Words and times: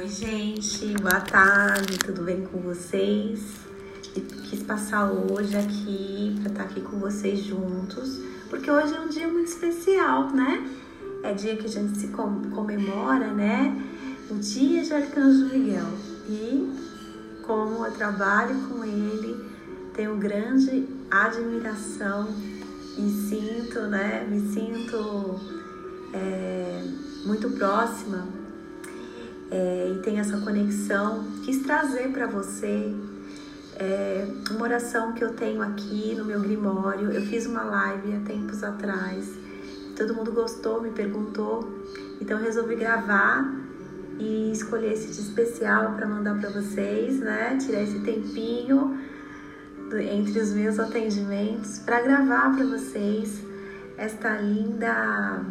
Oi, 0.00 0.08
gente, 0.08 0.94
boa 0.94 1.20
tarde, 1.20 1.98
tudo 1.98 2.22
bem 2.22 2.40
com 2.46 2.58
vocês? 2.60 3.38
Quis 4.48 4.62
passar 4.62 5.10
hoje 5.12 5.54
aqui 5.54 6.40
para 6.40 6.52
estar 6.52 6.64
tá 6.64 6.70
aqui 6.70 6.80
com 6.80 6.98
vocês 6.98 7.40
juntos, 7.40 8.18
porque 8.48 8.70
hoje 8.70 8.94
é 8.94 9.00
um 9.00 9.08
dia 9.08 9.28
muito 9.28 9.48
especial, 9.48 10.30
né? 10.30 10.66
É 11.22 11.34
dia 11.34 11.54
que 11.54 11.66
a 11.66 11.68
gente 11.68 11.98
se 11.98 12.08
comemora, 12.08 13.26
né? 13.34 13.76
O 14.30 14.36
dia 14.36 14.82
de 14.82 14.94
Arcanjo 14.94 15.52
Miguel. 15.52 15.92
E 16.30 16.72
como 17.42 17.84
eu 17.84 17.92
trabalho 17.92 18.58
com 18.70 18.82
ele, 18.82 19.36
tenho 19.92 20.16
grande 20.16 20.88
admiração 21.10 22.26
e 22.96 23.06
sinto, 23.28 23.80
né? 23.80 24.26
Me 24.26 24.50
sinto 24.50 25.38
é, 26.14 26.84
muito 27.26 27.50
próxima 27.50 28.39
é, 29.50 29.92
e 29.94 29.98
tem 30.02 30.18
essa 30.18 30.38
conexão, 30.38 31.24
quis 31.44 31.62
trazer 31.62 32.08
para 32.12 32.26
você 32.26 32.94
é, 33.76 34.26
uma 34.50 34.62
oração 34.62 35.12
que 35.12 35.24
eu 35.24 35.32
tenho 35.32 35.60
aqui 35.60 36.14
no 36.16 36.24
meu 36.24 36.40
grimório. 36.40 37.10
Eu 37.10 37.22
fiz 37.22 37.46
uma 37.46 37.62
live 37.62 38.16
há 38.16 38.20
tempos 38.20 38.62
atrás, 38.62 39.28
todo 39.96 40.14
mundo 40.14 40.32
gostou, 40.32 40.80
me 40.80 40.90
perguntou, 40.90 41.68
então 42.20 42.38
resolvi 42.38 42.76
gravar 42.76 43.60
e 44.18 44.52
escolher 44.52 44.92
esse 44.92 45.08
dia 45.08 45.22
especial 45.22 45.94
para 45.94 46.06
mandar 46.06 46.38
para 46.38 46.50
vocês, 46.50 47.18
né? 47.18 47.56
Tirar 47.56 47.82
esse 47.82 47.98
tempinho 48.00 48.98
entre 49.98 50.38
os 50.38 50.52
meus 50.52 50.78
atendimentos 50.78 51.78
para 51.80 52.00
gravar 52.02 52.54
para 52.54 52.64
vocês 52.66 53.42
esta 53.96 54.36
linda 54.36 55.42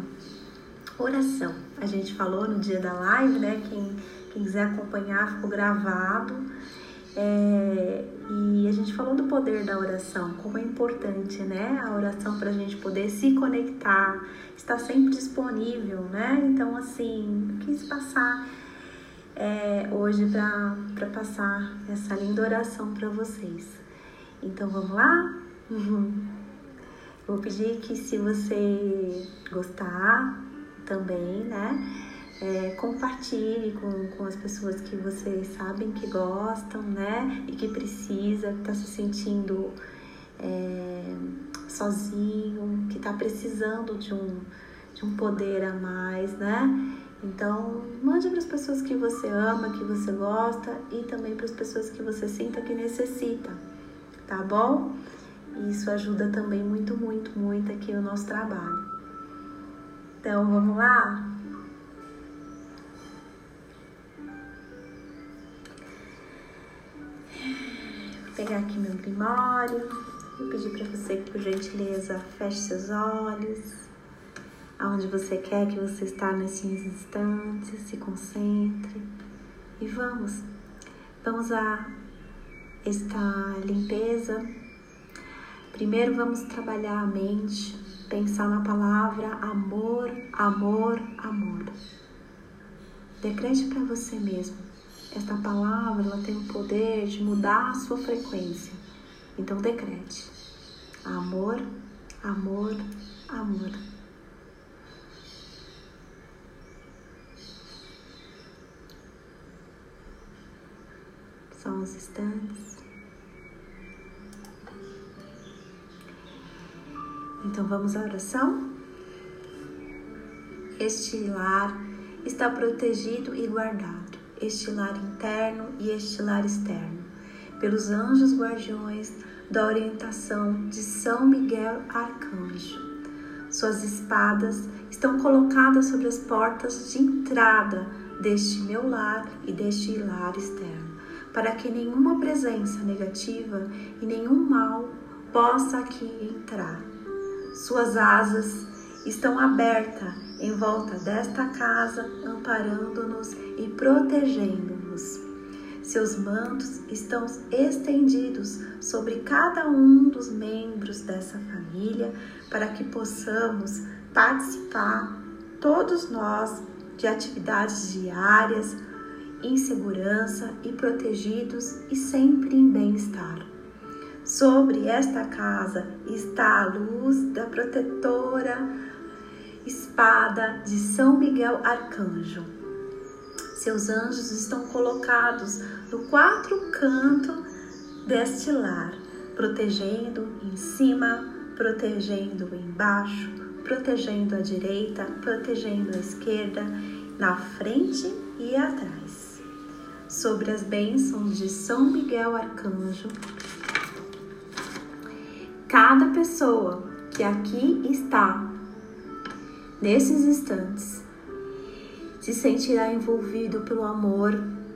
oração. 0.98 1.69
A 1.80 1.86
gente 1.86 2.14
falou 2.14 2.46
no 2.46 2.58
dia 2.58 2.78
da 2.78 2.92
live, 2.92 3.38
né? 3.38 3.62
Quem, 3.68 3.96
quem 4.32 4.42
quiser 4.44 4.66
acompanhar, 4.66 5.34
ficou 5.34 5.48
gravado. 5.48 6.34
É, 7.16 8.04
e 8.30 8.68
a 8.68 8.72
gente 8.72 8.94
falou 8.94 9.16
do 9.16 9.24
poder 9.24 9.64
da 9.64 9.78
oração, 9.78 10.34
como 10.34 10.58
é 10.58 10.60
importante, 10.60 11.42
né? 11.42 11.82
A 11.84 11.94
oração 11.94 12.38
para 12.38 12.50
a 12.50 12.52
gente 12.52 12.76
poder 12.76 13.10
se 13.10 13.34
conectar, 13.34 14.24
está 14.56 14.78
sempre 14.78 15.10
disponível, 15.10 16.02
né? 16.02 16.40
Então, 16.44 16.76
assim, 16.76 17.58
quis 17.60 17.88
passar 17.88 18.46
é, 19.34 19.88
hoje 19.90 20.30
para 20.94 21.06
passar 21.06 21.72
essa 21.88 22.14
linda 22.14 22.42
oração 22.42 22.94
para 22.94 23.08
vocês. 23.08 23.66
Então, 24.42 24.68
vamos 24.68 24.90
lá? 24.90 25.40
Uhum. 25.70 26.12
Vou 27.26 27.38
pedir 27.38 27.78
que, 27.80 27.96
se 27.96 28.18
você 28.18 29.26
gostar, 29.50 30.49
também, 30.90 31.44
né? 31.44 31.78
É, 32.42 32.70
compartilhe 32.70 33.72
com, 33.80 34.08
com 34.16 34.24
as 34.24 34.34
pessoas 34.34 34.80
que 34.80 34.96
vocês 34.96 35.46
sabem 35.48 35.92
que 35.92 36.06
gostam, 36.08 36.82
né? 36.82 37.44
E 37.46 37.52
que 37.52 37.68
precisa, 37.68 38.52
que 38.52 38.58
está 38.58 38.74
se 38.74 38.86
sentindo 38.86 39.70
é, 40.40 41.14
sozinho, 41.68 42.88
que 42.90 42.96
está 42.96 43.12
precisando 43.12 43.96
de 43.96 44.12
um, 44.12 44.40
de 44.94 45.04
um 45.04 45.14
poder 45.16 45.62
a 45.64 45.74
mais, 45.74 46.32
né? 46.32 46.96
Então, 47.22 47.82
mande 48.02 48.28
para 48.28 48.38
as 48.38 48.46
pessoas 48.46 48.82
que 48.82 48.96
você 48.96 49.28
ama, 49.28 49.70
que 49.70 49.84
você 49.84 50.10
gosta 50.10 50.74
e 50.90 51.04
também 51.04 51.36
para 51.36 51.44
as 51.44 51.52
pessoas 51.52 51.90
que 51.90 52.02
você 52.02 52.26
sinta 52.26 52.62
que 52.62 52.74
necessita, 52.74 53.50
tá 54.26 54.38
bom? 54.38 54.96
Isso 55.68 55.90
ajuda 55.90 56.30
também 56.30 56.64
muito, 56.64 56.96
muito, 56.96 57.38
muito 57.38 57.70
aqui 57.70 57.92
no 57.92 58.00
nosso 58.00 58.26
trabalho. 58.26 58.89
Então 60.20 60.46
vamos 60.46 60.76
lá? 60.76 61.26
Vou 67.32 68.34
pegar 68.36 68.58
aqui 68.58 68.78
meu 68.78 68.92
grimório. 68.96 69.88
Vou 70.38 70.50
pedir 70.50 70.68
para 70.76 70.84
você 70.88 71.16
que, 71.16 71.30
por 71.30 71.40
gentileza, 71.40 72.18
feche 72.36 72.58
seus 72.58 72.90
olhos. 72.90 73.88
Aonde 74.78 75.06
você 75.06 75.38
quer 75.38 75.66
que 75.68 75.80
você 75.80 76.04
está 76.04 76.32
nesses 76.32 76.84
instantes, 76.84 77.80
se 77.88 77.96
concentre. 77.96 79.02
E 79.80 79.88
vamos. 79.88 80.42
Vamos 81.24 81.50
a 81.50 81.88
esta 82.84 83.56
limpeza. 83.64 84.46
Primeiro 85.72 86.14
vamos 86.14 86.42
trabalhar 86.42 86.98
a 86.98 87.06
mente 87.06 87.89
pensar 88.10 88.48
na 88.48 88.60
palavra 88.60 89.28
amor, 89.36 90.10
amor, 90.32 91.00
amor. 91.18 91.64
Decrete 93.22 93.66
para 93.66 93.84
você 93.84 94.16
mesmo. 94.16 94.56
Esta 95.14 95.36
palavra 95.36 96.04
ela 96.04 96.20
tem 96.22 96.36
o 96.36 96.44
poder 96.52 97.06
de 97.06 97.22
mudar 97.22 97.70
a 97.70 97.74
sua 97.74 97.96
frequência. 97.96 98.72
Então 99.38 99.58
decrete. 99.58 100.28
Amor, 101.04 101.62
amor, 102.24 102.76
amor. 103.28 103.70
São 111.52 111.80
os 111.80 111.94
instantes. 111.94 112.89
Então 117.50 117.66
vamos 117.66 117.96
à 117.96 118.02
oração? 118.02 118.70
Este 120.78 121.24
lar 121.24 121.76
está 122.24 122.48
protegido 122.48 123.34
e 123.34 123.48
guardado, 123.48 124.18
este 124.40 124.70
lar 124.70 124.96
interno 124.96 125.64
e 125.80 125.90
este 125.90 126.22
lar 126.22 126.46
externo, 126.46 127.02
pelos 127.58 127.90
anjos 127.90 128.38
guardiões 128.38 129.12
da 129.50 129.66
orientação 129.66 130.68
de 130.68 130.76
São 130.76 131.26
Miguel 131.26 131.82
Arcanjo. 131.88 132.78
Suas 133.50 133.82
espadas 133.82 134.68
estão 134.88 135.18
colocadas 135.18 135.86
sobre 135.86 136.06
as 136.06 136.18
portas 136.18 136.92
de 136.92 137.02
entrada 137.02 137.84
deste 138.22 138.60
meu 138.60 138.88
lar 138.88 139.28
e 139.44 139.52
deste 139.52 139.98
lar 139.98 140.36
externo, 140.38 141.00
para 141.34 141.50
que 141.56 141.68
nenhuma 141.68 142.20
presença 142.20 142.78
negativa 142.84 143.68
e 144.00 144.06
nenhum 144.06 144.36
mal 144.36 144.88
possa 145.32 145.78
aqui 145.78 146.32
entrar 146.32 146.89
suas 147.60 147.94
asas 147.94 148.66
estão 149.04 149.38
abertas 149.38 150.14
em 150.40 150.52
volta 150.56 150.98
desta 150.98 151.44
casa, 151.48 152.10
amparando-nos 152.24 153.34
e 153.58 153.68
protegendo-nos. 153.76 155.20
Seus 155.82 156.16
mantos 156.16 156.80
estão 156.88 157.26
estendidos 157.50 158.60
sobre 158.80 159.16
cada 159.16 159.68
um 159.68 160.08
dos 160.08 160.30
membros 160.30 161.02
dessa 161.02 161.38
família 161.38 162.14
para 162.48 162.68
que 162.68 162.84
possamos 162.84 163.82
participar, 164.14 165.20
todos 165.60 166.10
nós, 166.10 166.62
de 166.96 167.06
atividades 167.06 167.92
diárias, 167.92 168.74
em 169.42 169.58
segurança 169.58 170.50
e 170.64 170.72
protegidos 170.72 171.78
e 171.90 171.96
sempre 171.96 172.56
em 172.56 172.70
bem-estar. 172.70 173.59
Sobre 174.30 174.86
esta 174.86 175.24
casa 175.24 175.88
está 176.06 176.62
a 176.62 176.66
luz 176.66 177.32
da 177.32 177.46
protetora 177.46 178.64
espada 179.66 180.62
de 180.64 180.78
São 180.78 181.18
Miguel 181.18 181.60
Arcanjo. 181.64 182.44
Seus 183.56 183.88
anjos 183.88 184.30
estão 184.30 184.68
colocados 184.68 185.60
no 185.90 186.04
quatro 186.04 186.70
canto 186.70 187.44
deste 188.06 188.52
lar, 188.52 188.94
protegendo 189.34 190.28
em 190.44 190.56
cima, 190.56 191.24
protegendo 191.56 192.54
embaixo, 192.54 193.32
protegendo 193.64 194.36
a 194.36 194.40
direita, 194.40 195.06
protegendo 195.22 195.90
a 195.92 195.98
esquerda, 195.98 196.64
na 197.18 197.36
frente 197.36 198.14
e 198.38 198.54
atrás. 198.54 199.42
Sobre 200.08 200.52
as 200.52 200.62
bênçãos 200.62 201.36
de 201.36 201.48
São 201.48 201.90
Miguel 201.90 202.36
Arcanjo, 202.36 203.08
cada 205.70 206.06
pessoa 206.06 206.82
que 207.12 207.22
aqui 207.22 207.86
está, 207.88 208.44
nesses 209.80 210.24
instantes, 210.24 211.00
se 212.20 212.34
sentirá 212.34 212.92
envolvido 212.92 213.60
pelo 213.60 213.84
amor, 213.84 214.32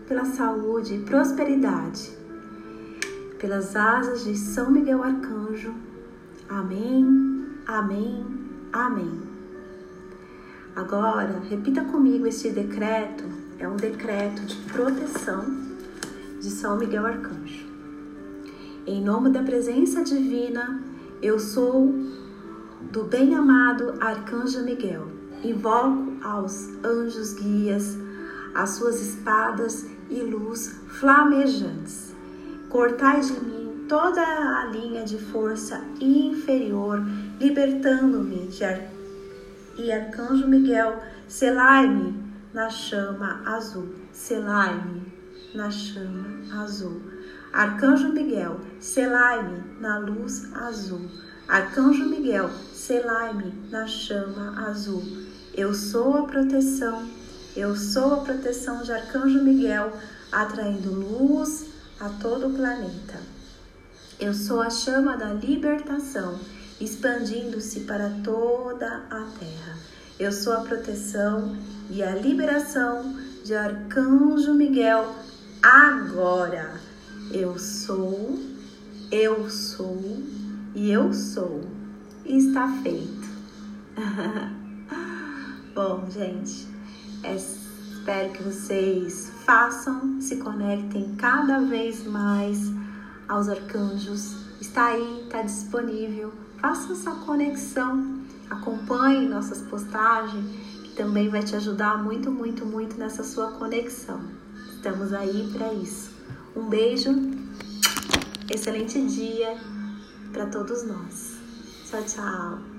pela 0.06 0.25
saúde 0.25 0.94
e 0.94 1.00
prosperidade, 1.00 2.17
pelas 3.41 3.75
asas 3.75 4.25
de 4.25 4.37
São 4.37 4.70
Miguel 4.70 5.02
Arcanjo. 5.02 5.75
Amém, 6.49 7.44
amém, 7.67 8.25
amém. 8.73 9.20
Agora, 10.76 11.43
repita 11.50 11.82
comigo 11.87 12.25
este 12.25 12.50
decreto, 12.50 13.25
é 13.58 13.69
um 13.69 13.75
decreto 13.75 14.43
de 14.43 14.55
proteção 14.73 15.44
de 16.41 16.50
São 16.50 16.79
Miguel 16.79 17.05
Arcanjo. 17.05 17.74
Em 18.86 19.00
nome 19.00 19.31
da 19.31 19.42
presença 19.42 20.04
divina, 20.04 20.78
eu 21.22 21.38
sou 21.38 21.90
do 22.92 23.04
bem-amado 23.04 23.94
Arcanjo 23.98 24.62
Miguel. 24.62 25.08
Invoco 25.42 26.12
aos 26.22 26.69
anjos 26.84 27.32
guias, 27.32 27.96
as 28.54 28.70
suas 28.70 29.00
espadas 29.00 29.86
e 30.10 30.20
luz 30.20 30.78
flamejantes. 31.00 32.14
Cortai 32.69 33.22
de 33.22 33.32
mim 33.42 33.86
toda 33.88 34.20
a 34.20 34.66
linha 34.66 35.02
de 35.02 35.16
força 35.16 35.82
inferior, 35.98 37.02
libertando-me 37.40 38.48
de 38.48 38.64
ar... 38.64 38.82
e 39.78 39.90
Arcanjo 39.90 40.46
Miguel, 40.46 41.02
selai-me 41.26 42.22
na 42.52 42.69
chama 42.69 43.40
azul, 43.46 43.88
selai-me 44.12 45.10
na 45.54 45.70
chama 45.70 46.62
azul. 46.62 47.13
Arcanjo 47.55 48.09
Miguel, 48.09 48.61
selai-me 48.81 49.81
na 49.81 49.99
luz 49.99 50.53
azul. 50.55 51.09
Arcanjo 51.47 52.05
Miguel, 52.06 52.51
selai-me 52.73 53.55
na 53.71 53.87
chama 53.87 54.69
azul. 54.69 55.01
Eu 55.55 55.73
sou 55.73 56.17
a 56.17 56.23
proteção, 56.25 57.09
eu 57.55 57.77
sou 57.77 58.15
a 58.15 58.25
proteção 58.25 58.83
de 58.83 58.91
Arcanjo 58.91 59.41
Miguel, 59.45 59.93
atraindo 60.33 60.91
luz 60.91 61.67
a 62.01 62.09
todo 62.09 62.49
o 62.49 62.55
planeta. 62.55 63.21
Eu 64.19 64.35
sou 64.35 64.61
a 64.61 64.69
chama 64.69 65.17
da 65.17 65.33
libertação, 65.33 66.41
expandindo-se 66.81 67.83
para 67.83 68.11
toda 68.25 69.05
a 69.09 69.29
terra. 69.39 69.79
Eu 70.19 70.33
sou 70.33 70.55
a 70.55 70.62
proteção 70.62 71.56
e 71.89 72.03
a 72.03 72.17
liberação 72.17 73.15
de 73.45 73.55
Arcanjo 73.55 74.55
Miguel 74.55 75.15
agora. 75.62 76.83
Eu 77.31 77.59
sou, 77.59 78.38
eu 79.11 79.50
sou 79.50 80.23
e 80.75 80.91
eu 80.91 81.12
sou. 81.12 81.62
E 82.25 82.38
está 82.38 82.69
feito. 82.82 83.29
Bom, 85.75 86.09
gente, 86.11 86.67
é, 87.23 87.35
espero 87.35 88.32
que 88.32 88.43
vocês 88.43 89.32
façam, 89.44 90.21
se 90.21 90.37
conectem 90.37 91.15
cada 91.17 91.61
vez 91.61 92.06
mais 92.06 92.73
aos 93.29 93.49
arcanjos. 93.49 94.37
Está 94.61 94.87
aí, 94.87 95.23
está 95.25 95.43
disponível. 95.43 96.32
Faça 96.59 96.93
essa 96.93 97.11
conexão. 97.11 98.23
Acompanhe 98.49 99.29
nossas 99.29 99.62
postagens, 99.62 100.44
que 100.85 100.94
também 100.97 101.29
vai 101.29 101.43
te 101.43 101.56
ajudar 101.56 102.03
muito, 102.03 102.31
muito, 102.31 102.65
muito 102.65 102.97
nessa 102.97 103.25
sua 103.25 103.53
conexão. 103.53 104.20
Estamos 104.77 105.12
aí 105.12 105.50
para 105.53 105.73
isso. 105.73 106.13
Um 106.56 106.69
beijo, 106.69 107.11
excelente 108.49 109.05
dia 109.06 109.56
para 110.33 110.47
todos 110.47 110.87
nós. 110.87 111.35
Tchau, 111.91 112.03
tchau. 112.05 112.74